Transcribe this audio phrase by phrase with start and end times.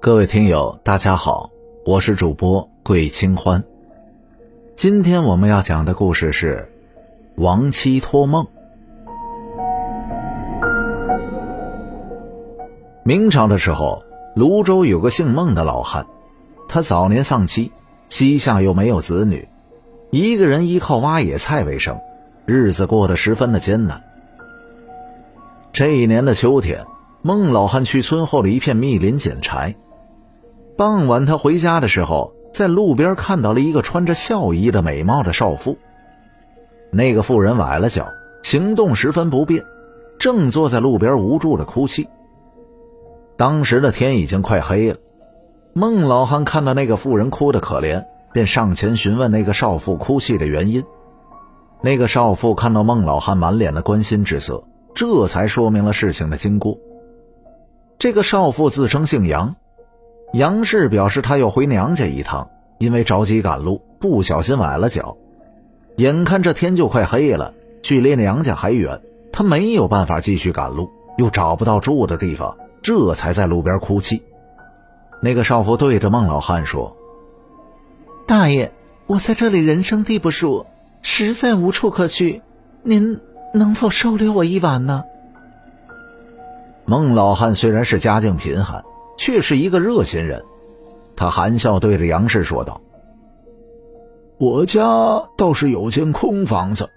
[0.00, 1.50] 各位听友，大家好，
[1.84, 3.62] 我是主播桂清欢。
[4.74, 6.72] 今天我们要讲的故事是
[7.36, 8.46] 亡妻托梦。
[13.04, 14.02] 明朝的时候，
[14.34, 16.06] 泸州有个姓孟的老汉，
[16.68, 17.70] 他早年丧妻，
[18.08, 19.48] 膝下又没有子女，
[20.10, 22.00] 一个人依靠挖野菜为生，
[22.46, 24.07] 日子过得十分的艰难。
[25.78, 26.84] 这一年的秋天，
[27.22, 29.76] 孟老汉去村后的一片密林捡柴。
[30.76, 35.78] 傍晚，他回家的时候，在路边看到了一个穿着孝衣的美貌的少妇。
[36.90, 38.08] 那个妇人崴了脚，
[38.42, 39.64] 行动十分不便，
[40.18, 42.08] 正坐在路边无助的哭泣。
[43.36, 44.96] 当时的天已经快黑了，
[45.74, 50.84] 孟老汉看到那个妇人哭得可怜，便上前询问那个少妇哭泣的原因。
[51.82, 54.64] 那个少妇看到孟老汉满脸的关心之色，
[54.98, 56.76] 这才说明了事情的经过。
[57.98, 59.54] 这个少妇自称姓杨，
[60.32, 65.16] 杨氏表示她要回娘家一趟，因为着急赶路，不小心崴了脚。
[65.98, 72.56] 眼看这天就快黑了，距离娘家还远，她没有办法继续赶路，又找不到住的地方。
[72.82, 74.24] 这才在路边哭泣。
[75.22, 76.96] 那个少妇对着孟老汉说
[78.26, 78.72] ：“大爷，
[79.06, 80.66] 我在这里人生地不熟，
[81.02, 82.42] 实在无处可去，
[82.82, 83.20] 您
[83.52, 85.04] 能否收留我一晚呢？”
[86.84, 88.82] 孟老汉虽然是家境贫寒，
[89.18, 90.42] 却是一个热心人。
[91.14, 92.80] 他含笑对着杨氏说道
[94.38, 94.82] ：“我家
[95.36, 96.88] 倒是有间空房子，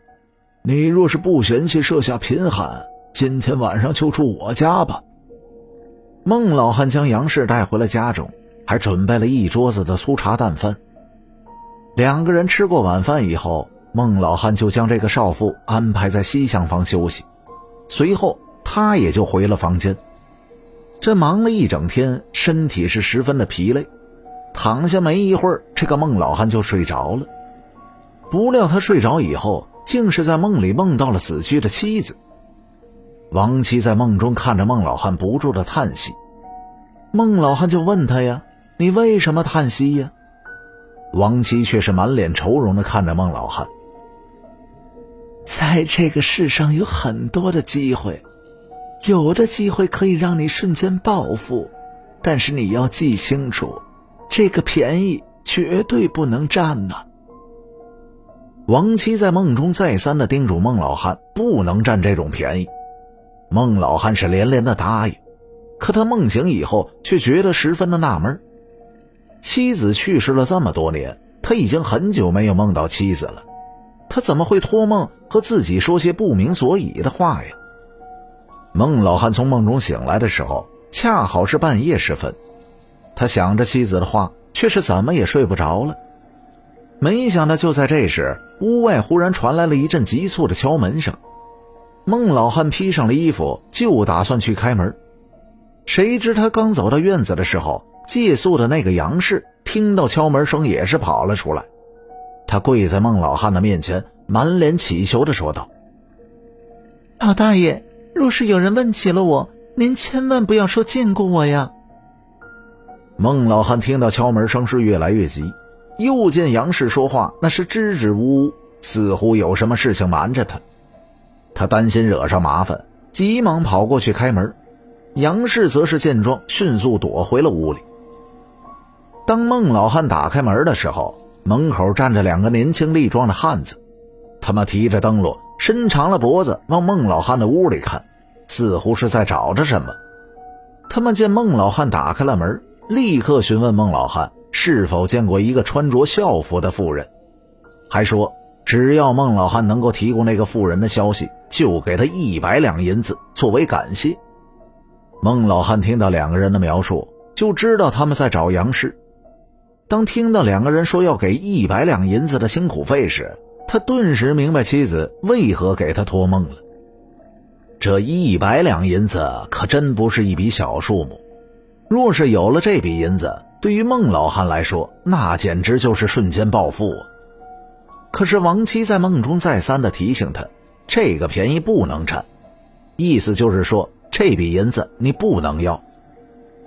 [0.63, 2.81] 你若是不嫌弃设下贫寒，
[3.13, 5.01] 今天晚上就住我家吧。”
[6.23, 8.29] 孟老汉将杨氏带回了家中，
[8.67, 10.77] 还准备了一桌子的粗茶淡饭。
[11.95, 17.25] 两个人吃过晚饭以后，孟老汉就将这个少妇安排在西厢房休息，
[17.89, 19.97] 随后他也就回了房间。
[21.01, 23.87] 这忙了一整天，身体是十分的疲累，
[24.53, 27.25] 躺下没一会儿，这个孟老汉就睡着了。
[28.29, 32.15] 不料他睡着以后，竟是在梦里梦到了死去的妻子。
[33.31, 36.13] 王七在梦中看着孟老汉，不住的叹息。
[37.11, 38.43] 孟老汉就问他呀
[38.77, 40.11] ：“你为什么叹息呀？”
[41.13, 43.67] 王七却是满脸愁容的看着孟老汉。
[45.57, 48.23] 在这个世上有很多的机会，
[49.03, 51.69] 有的机会可以让你瞬间暴富，
[52.21, 53.81] 但是你要记清楚，
[54.29, 57.03] 这个便宜绝对不能占呐。
[58.65, 62.67] 王七在梦中再三的叮嘱孟老汉，不能占这种便宜。
[63.49, 65.15] 孟老汉是连连的答应，
[65.79, 68.39] 可他梦醒以后却觉得十分的纳闷。
[69.41, 73.43] 妻子去世了这么多年，他已经很久没有梦到妻子了，
[74.13, 77.51] 他怎么会托梦和自己说些不明所以的话呀？
[78.73, 82.35] 孟老汉从梦中醒来的时候，恰好是半夜时分，
[83.15, 85.95] 他想着妻子的话，却是怎么也睡不着了。
[86.99, 91.13] 没想到就在这时，屋外忽然传来了一阵急促的敲门声。
[92.03, 94.93] 孟老汉披上了衣服，就打算去开门。
[95.85, 101.63] 谁知他刚走到院子的时候，借宿的那个杨氏听到敲门声，也是跑了出来。
[102.51, 105.69] 他跪在孟老汉的面前，满脸乞求的说道
[107.17, 111.71] ：“老大爷，若是有人问起了我，您千万不要说见过我呀。”
[113.15, 115.49] 孟老汉听到敲门声是越来越急，
[115.97, 120.59] 又见杨氏说话那是支支吾吾，似乎有什么事情瞒着他。
[121.55, 122.83] 他担心惹上麻烦，
[123.13, 124.53] 急忙跑过去开门。
[125.13, 127.79] 杨氏则是见状，迅速躲回了屋里。
[129.25, 133.81] 当孟老汉打开门的时候，门口站着两个年轻力壮的汉子，
[134.41, 138.05] 他们提着灯笼，伸长了脖子往孟老汉的屋里看，
[138.47, 139.87] 似乎是在找着什么。
[140.89, 147.07] 他们见孟老汉打开了门，立刻询问孟老汉是否见过一个穿着校服的妇人，
[147.89, 148.33] 还说。
[148.63, 154.15] 只要孟老汉能够提供那个妇人的消息，就给他一百两银子作为感谢。
[155.21, 158.95] 孟老汉听到两个人的描述，就知道他们在找杨氏。
[159.91, 166.55] 当听到两个人说要给一百两银子的辛苦费时，他顿时明白妻子为何给他托梦了。
[167.77, 171.19] 这一百两银子可真不是一笔小数目，
[171.89, 177.05] 若是有了这笔银子，对于孟老汉来说，那简直就是瞬间暴富啊！
[178.11, 180.45] 可是王七在梦中再三的提醒他，
[180.87, 182.23] 这个便宜不能占，
[182.95, 185.83] 意思就是说这笔银子你不能要。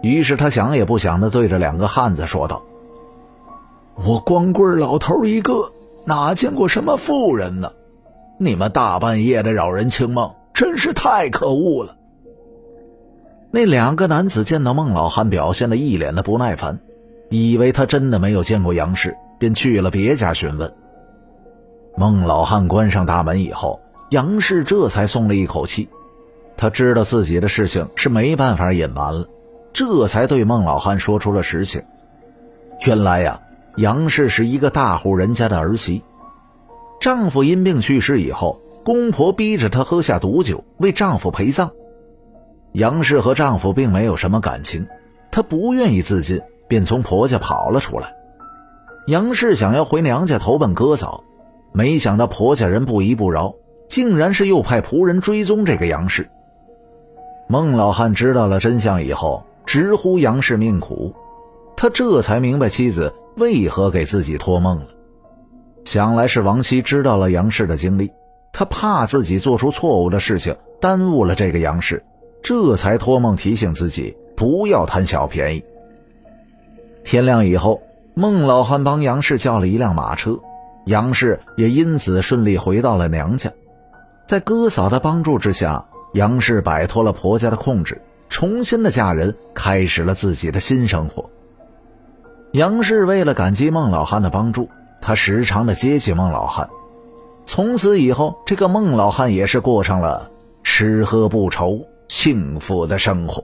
[0.03, 2.63] 于是他想也不想的对着两个汉子说道
[3.97, 5.71] ：“我光棍老头一个，
[6.05, 7.73] 哪见过什么富人呢？
[8.39, 11.97] 你们大半夜的扰人清梦，真是太可恶了。”
[13.53, 16.81] 那两个男子见到孟老汉表现的一脸的不耐烦，
[17.29, 20.75] 以为他真的没有见过杨氏，便去了别家询问。
[21.97, 23.81] 孟老汉关上大门以后，
[24.11, 25.89] 杨氏这才松了一口气。
[26.57, 29.29] 他知道自己的事情是没办法隐瞒了，
[29.73, 31.83] 这才对孟老汉说出了实情。
[32.85, 33.41] 原来呀，
[33.77, 36.01] 杨氏是一个大户人家的儿媳，
[37.01, 41.71] 丈夫因病去世以后，公婆逼着她喝下毒酒为丈夫陪葬。
[42.73, 44.87] 杨氏和丈夫并没有什么感情，
[45.31, 48.15] 她不愿意自尽，便从婆家跑了出来。
[49.09, 51.23] 杨氏想要回娘家投奔哥嫂，
[51.73, 53.53] 没想到婆家人不依不饶，
[53.89, 56.29] 竟然是又派仆人追踪这个杨氏。
[57.49, 61.13] 孟老汉知道了真相以后，直呼杨氏命苦，
[61.85, 64.87] 他这才明白妻子为何给自己托梦了。
[65.85, 68.11] 想来是王妻知道了杨氏的经历，
[68.55, 72.03] 他怕自己做出错误的事情，耽误了这个杨氏。
[72.43, 75.65] 这才托梦提醒自己不要贪小便宜。
[77.05, 77.83] 天亮以后，
[78.15, 80.41] 孟老汉帮杨氏叫了一辆马车，
[80.87, 83.53] 杨氏也因此顺利回到了娘家。
[84.27, 85.85] 在哥嫂的帮助之下，
[86.15, 91.29] 杨氏摆脱了婆家的控制，重新的嫁人，开始了自己的新生活。
[92.55, 94.69] 杨氏为了感激孟老汉的帮助，
[95.01, 96.69] 他时常的接济孟老汉。
[97.45, 100.31] 从此以后，这个孟老汉也是过上了
[100.63, 101.85] 吃喝不愁。
[102.07, 103.43] 幸福的生活。